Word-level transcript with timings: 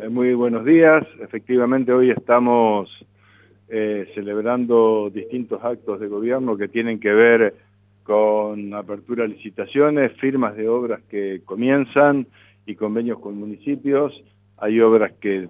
Eh, 0.00 0.08
muy 0.08 0.32
buenos 0.34 0.64
días. 0.64 1.04
Efectivamente, 1.20 1.92
hoy 1.92 2.10
estamos 2.10 2.88
eh, 3.68 4.08
celebrando 4.14 5.10
distintos 5.12 5.62
actos 5.64 5.98
de 5.98 6.06
gobierno 6.06 6.56
que 6.56 6.68
tienen 6.68 7.00
que 7.00 7.12
ver 7.12 7.56
con 8.04 8.72
apertura 8.74 9.24
de 9.24 9.30
licitaciones, 9.30 10.12
firmas 10.20 10.54
de 10.56 10.68
obras 10.68 11.00
que 11.08 11.42
comienzan 11.44 12.28
y 12.64 12.76
convenios 12.76 13.18
con 13.18 13.36
municipios. 13.36 14.22
Hay 14.56 14.80
obras 14.80 15.12
que 15.20 15.48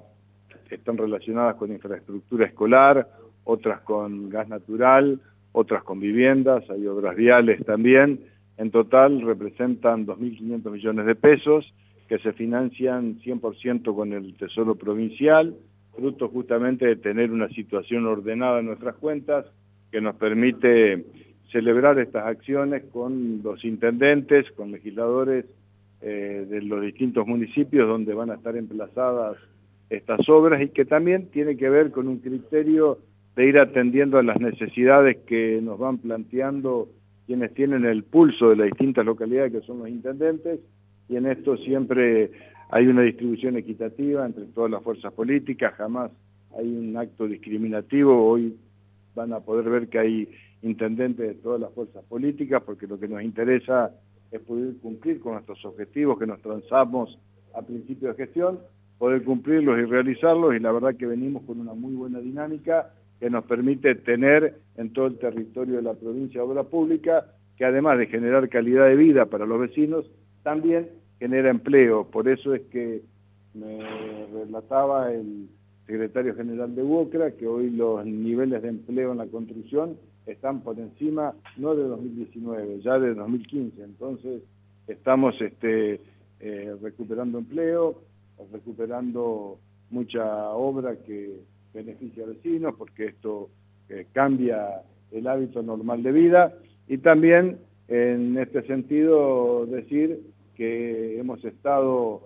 están 0.70 0.96
relacionadas 0.96 1.56
con 1.56 1.72
infraestructura 1.72 2.46
escolar, 2.46 3.06
otras 3.44 3.80
con 3.82 4.30
gas 4.30 4.48
natural, 4.48 5.20
otras 5.52 5.82
con 5.82 6.00
viviendas, 6.00 6.68
hay 6.70 6.86
obras 6.86 7.16
viales 7.16 7.62
también. 7.66 8.20
En 8.56 8.70
total 8.70 9.20
representan 9.20 10.06
2.500 10.06 10.70
millones 10.70 11.04
de 11.04 11.14
pesos 11.14 11.74
que 12.10 12.18
se 12.18 12.32
financian 12.32 13.20
100% 13.20 13.94
con 13.94 14.12
el 14.12 14.34
Tesoro 14.34 14.74
Provincial, 14.74 15.54
fruto 15.94 16.28
justamente 16.28 16.84
de 16.84 16.96
tener 16.96 17.30
una 17.30 17.48
situación 17.50 18.04
ordenada 18.04 18.58
en 18.58 18.66
nuestras 18.66 18.96
cuentas 18.96 19.46
que 19.92 20.00
nos 20.00 20.16
permite 20.16 21.04
celebrar 21.52 22.00
estas 22.00 22.26
acciones 22.26 22.82
con 22.92 23.42
los 23.44 23.64
intendentes, 23.64 24.50
con 24.50 24.72
legisladores 24.72 25.44
eh, 26.00 26.48
de 26.50 26.62
los 26.62 26.82
distintos 26.82 27.28
municipios 27.28 27.86
donde 27.86 28.12
van 28.12 28.32
a 28.32 28.34
estar 28.34 28.56
emplazadas 28.56 29.36
estas 29.88 30.28
obras 30.28 30.60
y 30.62 30.70
que 30.70 30.84
también 30.84 31.26
tiene 31.26 31.56
que 31.56 31.70
ver 31.70 31.92
con 31.92 32.08
un 32.08 32.18
criterio 32.18 32.98
de 33.36 33.46
ir 33.46 33.56
atendiendo 33.56 34.18
a 34.18 34.24
las 34.24 34.40
necesidades 34.40 35.18
que 35.28 35.60
nos 35.62 35.78
van 35.78 35.98
planteando 35.98 36.88
quienes 37.28 37.54
tienen 37.54 37.84
el 37.84 38.02
pulso 38.02 38.50
de 38.50 38.56
las 38.56 38.66
distintas 38.66 39.06
localidades 39.06 39.52
que 39.52 39.60
son 39.60 39.78
los 39.78 39.88
intendentes 39.88 40.58
y 41.10 41.16
en 41.16 41.26
esto 41.26 41.56
siempre 41.56 42.30
hay 42.70 42.86
una 42.86 43.02
distribución 43.02 43.56
equitativa 43.56 44.24
entre 44.24 44.44
todas 44.46 44.70
las 44.70 44.82
fuerzas 44.82 45.12
políticas, 45.12 45.74
jamás 45.74 46.12
hay 46.56 46.68
un 46.68 46.96
acto 46.96 47.26
discriminativo, 47.26 48.28
hoy 48.28 48.56
van 49.16 49.32
a 49.32 49.40
poder 49.40 49.68
ver 49.68 49.88
que 49.88 49.98
hay 49.98 50.28
intendentes 50.62 51.26
de 51.26 51.34
todas 51.34 51.60
las 51.60 51.72
fuerzas 51.72 52.04
políticas, 52.04 52.62
porque 52.62 52.86
lo 52.86 52.98
que 52.98 53.08
nos 53.08 53.22
interesa 53.22 53.90
es 54.30 54.40
poder 54.42 54.76
cumplir 54.80 55.18
con 55.18 55.32
nuestros 55.32 55.64
objetivos 55.64 56.16
que 56.16 56.26
nos 56.26 56.40
transamos 56.40 57.18
a 57.54 57.62
principio 57.62 58.08
de 58.10 58.14
gestión, 58.14 58.60
poder 58.98 59.24
cumplirlos 59.24 59.80
y 59.80 59.86
realizarlos, 59.86 60.54
y 60.54 60.60
la 60.60 60.70
verdad 60.70 60.94
que 60.94 61.06
venimos 61.06 61.42
con 61.42 61.58
una 61.58 61.74
muy 61.74 61.94
buena 61.94 62.20
dinámica 62.20 62.94
que 63.18 63.30
nos 63.30 63.44
permite 63.44 63.96
tener 63.96 64.60
en 64.76 64.92
todo 64.92 65.08
el 65.08 65.18
territorio 65.18 65.76
de 65.76 65.82
la 65.82 65.94
provincia 65.94 66.44
obra 66.44 66.62
pública, 66.62 67.26
que 67.56 67.64
además 67.64 67.98
de 67.98 68.06
generar 68.06 68.48
calidad 68.48 68.86
de 68.86 68.96
vida 68.96 69.26
para 69.26 69.44
los 69.44 69.58
vecinos, 69.58 70.08
también 70.42 70.90
genera 71.18 71.50
empleo. 71.50 72.04
Por 72.04 72.28
eso 72.28 72.54
es 72.54 72.62
que 72.72 73.02
me 73.54 74.26
relataba 74.32 75.12
el 75.12 75.48
secretario 75.86 76.34
general 76.34 76.74
de 76.74 76.82
UOCRA 76.82 77.32
que 77.32 77.46
hoy 77.46 77.70
los 77.70 78.04
niveles 78.06 78.62
de 78.62 78.68
empleo 78.68 79.12
en 79.12 79.18
la 79.18 79.26
construcción 79.26 79.96
están 80.26 80.60
por 80.60 80.78
encima, 80.78 81.34
no 81.56 81.74
de 81.74 81.84
2019, 81.84 82.80
ya 82.80 82.98
de 82.98 83.14
2015. 83.14 83.82
Entonces, 83.82 84.42
estamos 84.86 85.40
este, 85.40 86.00
eh, 86.40 86.76
recuperando 86.80 87.38
empleo, 87.38 88.02
recuperando 88.52 89.58
mucha 89.90 90.50
obra 90.50 90.96
que 90.96 91.40
beneficia 91.74 92.24
a 92.24 92.28
vecinos, 92.28 92.74
porque 92.78 93.06
esto 93.06 93.50
eh, 93.88 94.06
cambia 94.12 94.82
el 95.10 95.26
hábito 95.26 95.62
normal 95.62 96.02
de 96.02 96.12
vida. 96.12 96.54
Y 96.86 96.98
también, 96.98 97.58
en 97.90 98.38
este 98.38 98.62
sentido, 98.62 99.66
decir 99.66 100.20
que 100.56 101.18
hemos 101.18 101.44
estado 101.44 102.22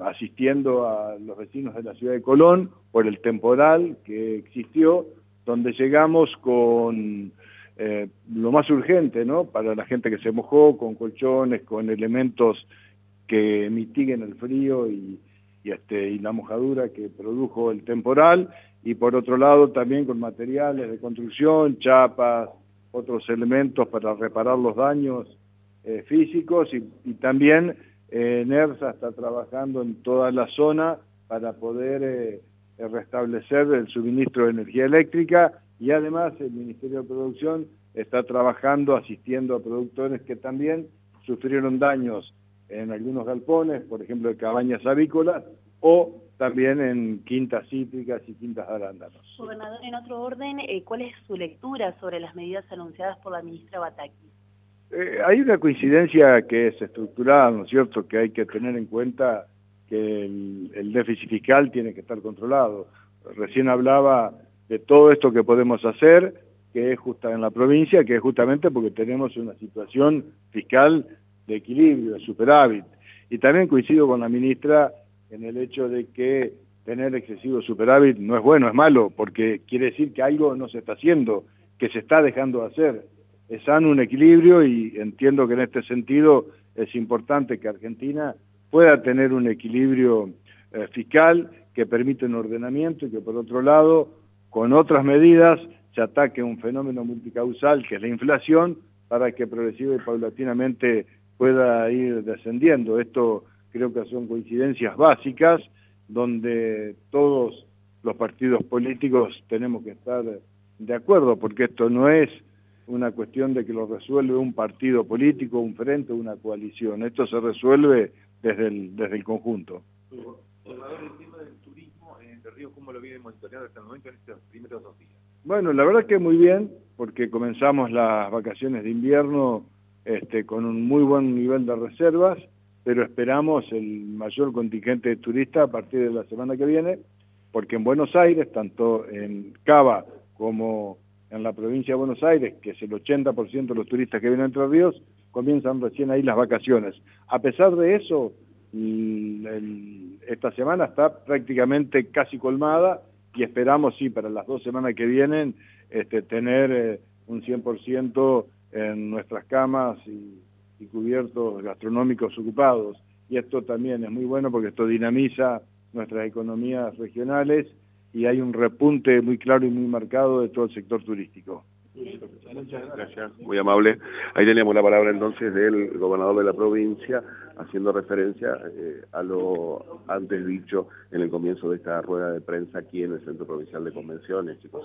asistiendo 0.00 0.88
a 0.88 1.16
los 1.18 1.36
vecinos 1.38 1.74
de 1.74 1.82
la 1.82 1.94
ciudad 1.94 2.12
de 2.14 2.22
Colón 2.22 2.70
por 2.90 3.06
el 3.06 3.20
temporal 3.20 3.96
que 4.04 4.36
existió, 4.36 5.06
donde 5.46 5.72
llegamos 5.72 6.30
con 6.40 7.32
eh, 7.76 8.08
lo 8.34 8.52
más 8.52 8.68
urgente, 8.70 9.24
¿no? 9.24 9.44
Para 9.44 9.74
la 9.74 9.84
gente 9.84 10.10
que 10.10 10.18
se 10.18 10.30
mojó, 10.30 10.78
con 10.78 10.94
colchones, 10.94 11.62
con 11.62 11.90
elementos 11.90 12.66
que 13.26 13.68
mitiguen 13.70 14.22
el 14.22 14.34
frío 14.34 14.88
y, 14.90 15.18
este, 15.64 16.10
y 16.10 16.18
la 16.18 16.32
mojadura 16.32 16.90
que 16.90 17.08
produjo 17.08 17.70
el 17.70 17.84
temporal, 17.84 18.50
y 18.82 18.94
por 18.94 19.14
otro 19.14 19.36
lado 19.36 19.70
también 19.70 20.04
con 20.04 20.20
materiales 20.20 20.90
de 20.90 20.98
construcción, 20.98 21.78
chapas, 21.78 22.50
otros 22.94 23.28
elementos 23.28 23.88
para 23.88 24.14
reparar 24.14 24.56
los 24.56 24.76
daños 24.76 25.26
eh, 25.82 26.04
físicos 26.06 26.68
y, 26.72 26.80
también 27.14 27.76
eh, 28.08 28.44
NERSA 28.46 28.90
está 28.90 29.10
trabajando 29.12 29.82
en 29.82 29.96
toda 29.96 30.30
la 30.30 30.46
zona 30.48 30.98
para 31.26 31.54
poder 31.54 32.02
eh, 32.02 32.40
restablecer 32.78 33.66
el 33.72 33.88
suministro 33.88 34.44
de 34.44 34.52
energía 34.52 34.84
eléctrica 34.84 35.60
y 35.80 35.90
además 35.90 36.34
el 36.38 36.52
Ministerio 36.52 37.02
de 37.02 37.08
Producción 37.08 37.66
está 37.94 38.22
trabajando, 38.22 38.96
asistiendo 38.96 39.56
a 39.56 39.62
productores 39.62 40.22
que 40.22 40.36
también 40.36 40.86
sufrieron 41.26 41.78
daños 41.78 42.32
en 42.68 42.92
algunos 42.92 43.26
galpones, 43.26 43.82
por 43.82 44.02
ejemplo 44.02 44.28
de 44.28 44.36
cabañas 44.36 44.86
avícolas, 44.86 45.42
o 45.80 46.23
también 46.36 46.80
en 46.80 47.18
quintas 47.24 47.68
cítricas 47.68 48.22
y 48.26 48.34
quintas 48.34 48.68
arándanos. 48.68 49.22
Gobernador, 49.38 49.78
en 49.84 49.94
otro 49.94 50.20
orden, 50.20 50.58
¿cuál 50.84 51.02
es 51.02 51.14
su 51.26 51.36
lectura 51.36 51.94
sobre 52.00 52.20
las 52.20 52.34
medidas 52.34 52.64
anunciadas 52.70 53.18
por 53.18 53.32
la 53.32 53.42
ministra 53.42 53.78
Bataki? 53.78 54.12
Eh, 54.90 55.18
hay 55.24 55.40
una 55.40 55.58
coincidencia 55.58 56.42
que 56.42 56.68
es 56.68 56.80
estructural, 56.80 57.56
¿no 57.56 57.64
es 57.64 57.70
cierto?, 57.70 58.06
que 58.06 58.18
hay 58.18 58.30
que 58.30 58.46
tener 58.46 58.76
en 58.76 58.86
cuenta 58.86 59.46
que 59.88 60.24
el, 60.24 60.92
déficit 60.92 61.28
fiscal 61.28 61.70
tiene 61.70 61.94
que 61.94 62.00
estar 62.00 62.20
controlado. 62.20 62.86
Recién 63.36 63.68
hablaba 63.68 64.32
de 64.68 64.78
todo 64.78 65.10
esto 65.10 65.32
que 65.32 65.42
podemos 65.42 65.84
hacer, 65.84 66.34
que 66.72 66.92
es 66.92 66.98
justa 66.98 67.32
en 67.32 67.40
la 67.40 67.50
provincia, 67.50 68.04
que 68.04 68.16
es 68.16 68.20
justamente 68.20 68.70
porque 68.70 68.90
tenemos 68.90 69.36
una 69.36 69.54
situación 69.54 70.26
fiscal 70.50 71.06
de 71.46 71.56
equilibrio, 71.56 72.14
de 72.14 72.20
superávit. 72.20 72.84
Y 73.30 73.38
también 73.38 73.68
coincido 73.68 74.06
con 74.06 74.20
la 74.20 74.28
ministra 74.28 74.92
en 75.34 75.44
el 75.44 75.56
hecho 75.56 75.88
de 75.88 76.06
que 76.06 76.52
tener 76.84 77.14
excesivo 77.14 77.62
superávit 77.62 78.18
no 78.18 78.36
es 78.36 78.42
bueno, 78.42 78.68
es 78.68 78.74
malo, 78.74 79.10
porque 79.10 79.62
quiere 79.66 79.86
decir 79.86 80.12
que 80.12 80.22
algo 80.22 80.54
no 80.54 80.68
se 80.68 80.78
está 80.78 80.92
haciendo, 80.92 81.44
que 81.78 81.88
se 81.88 82.00
está 82.00 82.22
dejando 82.22 82.60
de 82.60 82.66
hacer 82.66 83.14
es 83.48 83.62
sano 83.64 83.90
un 83.90 84.00
equilibrio 84.00 84.64
y 84.64 84.94
entiendo 84.96 85.46
que 85.46 85.54
en 85.54 85.60
este 85.60 85.82
sentido 85.82 86.46
es 86.74 86.94
importante 86.94 87.58
que 87.58 87.68
Argentina 87.68 88.34
pueda 88.70 89.02
tener 89.02 89.32
un 89.32 89.46
equilibrio 89.48 90.30
eh, 90.72 90.88
fiscal 90.92 91.50
que 91.74 91.86
permite 91.86 92.26
un 92.26 92.34
ordenamiento 92.34 93.06
y 93.06 93.10
que 93.10 93.20
por 93.20 93.36
otro 93.36 93.62
lado, 93.62 94.08
con 94.50 94.72
otras 94.72 95.04
medidas, 95.04 95.60
se 95.94 96.00
ataque 96.00 96.42
un 96.42 96.58
fenómeno 96.58 97.04
multicausal 97.04 97.86
que 97.86 97.96
es 97.96 98.00
la 98.00 98.08
inflación 98.08 98.78
para 99.08 99.32
que 99.32 99.46
progresiva 99.46 99.94
y 99.94 99.98
paulatinamente 99.98 101.06
pueda 101.36 101.90
ir 101.90 102.24
descendiendo. 102.24 102.98
Esto 102.98 103.44
creo 103.74 103.92
que 103.92 104.04
son 104.04 104.28
coincidencias 104.28 104.96
básicas 104.96 105.60
donde 106.06 106.94
todos 107.10 107.66
los 108.04 108.14
partidos 108.14 108.62
políticos 108.62 109.34
tenemos 109.48 109.82
que 109.82 109.90
estar 109.90 110.24
de 110.78 110.94
acuerdo, 110.94 111.36
porque 111.36 111.64
esto 111.64 111.90
no 111.90 112.08
es 112.08 112.30
una 112.86 113.10
cuestión 113.10 113.52
de 113.52 113.66
que 113.66 113.72
lo 113.72 113.86
resuelve 113.86 114.36
un 114.36 114.52
partido 114.52 115.02
político, 115.02 115.58
un 115.58 115.74
frente, 115.74 116.12
una 116.12 116.36
coalición. 116.36 117.02
Esto 117.02 117.26
se 117.26 117.40
resuelve 117.40 118.12
desde 118.42 118.68
el, 118.68 118.94
desde 118.94 119.16
el 119.16 119.24
conjunto. 119.24 119.82
el 120.12 120.20
tema 121.18 121.38
del 121.38 121.54
turismo 121.64 122.16
en 122.22 122.30
Entre 122.30 122.52
Ríos, 122.52 122.70
¿cómo 122.76 122.92
lo 122.92 123.00
viene 123.00 123.18
monitoreando 123.18 123.66
hasta 123.66 123.80
el 123.80 123.86
momento 123.86 124.08
en 124.08 124.14
estos 124.14 124.38
primeros 124.52 124.84
dos 124.84 124.96
días? 125.00 125.10
Bueno, 125.42 125.72
la 125.72 125.84
verdad 125.84 126.06
que 126.06 126.18
muy 126.18 126.36
bien, 126.36 126.70
porque 126.96 127.28
comenzamos 127.28 127.90
las 127.90 128.30
vacaciones 128.30 128.84
de 128.84 128.90
invierno 128.90 129.64
este, 130.04 130.46
con 130.46 130.64
un 130.64 130.86
muy 130.86 131.02
buen 131.02 131.34
nivel 131.34 131.66
de 131.66 131.74
reservas, 131.74 132.38
pero 132.84 133.02
esperamos 133.02 133.64
el 133.72 134.04
mayor 134.04 134.52
contingente 134.52 135.08
de 135.08 135.16
turistas 135.16 135.64
a 135.68 135.72
partir 135.72 136.00
de 136.00 136.14
la 136.14 136.24
semana 136.24 136.56
que 136.56 136.66
viene, 136.66 136.98
porque 137.50 137.76
en 137.76 137.84
Buenos 137.84 138.14
Aires, 138.14 138.52
tanto 138.52 139.08
en 139.08 139.54
Cava 139.64 140.04
como 140.36 140.98
en 141.30 141.42
la 141.42 141.52
provincia 141.52 141.94
de 141.94 141.98
Buenos 141.98 142.22
Aires, 142.22 142.54
que 142.62 142.70
es 142.70 142.82
el 142.82 142.90
80% 142.90 143.66
de 143.66 143.74
los 143.74 143.86
turistas 143.86 144.20
que 144.20 144.28
vienen 144.28 144.44
a 144.44 144.46
Entre 144.46 144.66
Ríos, 144.66 145.02
comienzan 145.30 145.80
recién 145.80 146.10
ahí 146.10 146.22
las 146.22 146.36
vacaciones. 146.36 146.94
A 147.26 147.40
pesar 147.40 147.74
de 147.74 147.96
eso, 147.96 148.32
esta 150.28 150.52
semana 150.52 150.84
está 150.86 151.24
prácticamente 151.24 152.06
casi 152.06 152.38
colmada 152.38 153.02
y 153.34 153.42
esperamos, 153.42 153.96
sí, 153.96 154.10
para 154.10 154.28
las 154.28 154.46
dos 154.46 154.62
semanas 154.62 154.94
que 154.94 155.06
vienen, 155.06 155.54
este, 155.90 156.22
tener 156.22 156.70
eh, 156.72 157.00
un 157.26 157.42
100% 157.42 158.46
en 158.72 159.10
nuestras 159.10 159.44
camas 159.44 159.98
y 160.78 160.86
cubiertos 160.86 161.62
gastronómicos 161.62 162.36
ocupados. 162.38 162.96
Y 163.28 163.38
esto 163.38 163.62
también 163.62 164.04
es 164.04 164.10
muy 164.10 164.24
bueno 164.24 164.50
porque 164.50 164.68
esto 164.68 164.86
dinamiza 164.86 165.62
nuestras 165.92 166.26
economías 166.26 166.96
regionales 166.98 167.66
y 168.12 168.26
hay 168.26 168.40
un 168.40 168.52
repunte 168.52 169.20
muy 169.22 169.38
claro 169.38 169.66
y 169.66 169.70
muy 169.70 169.86
marcado 169.86 170.40
de 170.40 170.48
todo 170.48 170.66
el 170.66 170.74
sector 170.74 171.02
turístico. 171.02 171.64
Gracias, 172.96 173.38
muy 173.40 173.56
amable. 173.56 173.98
Ahí 174.34 174.44
teníamos 174.44 174.74
la 174.74 174.82
palabra 174.82 175.10
entonces 175.10 175.54
del 175.54 175.96
gobernador 175.96 176.38
de 176.38 176.44
la 176.44 176.52
provincia, 176.52 177.22
haciendo 177.56 177.92
referencia 177.92 178.58
eh, 178.72 179.02
a 179.12 179.22
lo 179.22 180.02
antes 180.08 180.44
dicho 180.44 180.88
en 181.12 181.22
el 181.22 181.30
comienzo 181.30 181.70
de 181.70 181.76
esta 181.76 182.02
rueda 182.02 182.32
de 182.32 182.40
prensa 182.40 182.80
aquí 182.80 183.04
en 183.04 183.12
el 183.12 183.24
Centro 183.24 183.46
Provincial 183.46 183.84
de 183.84 183.92
Convenciones, 183.92 184.58
chicos. 184.60 184.82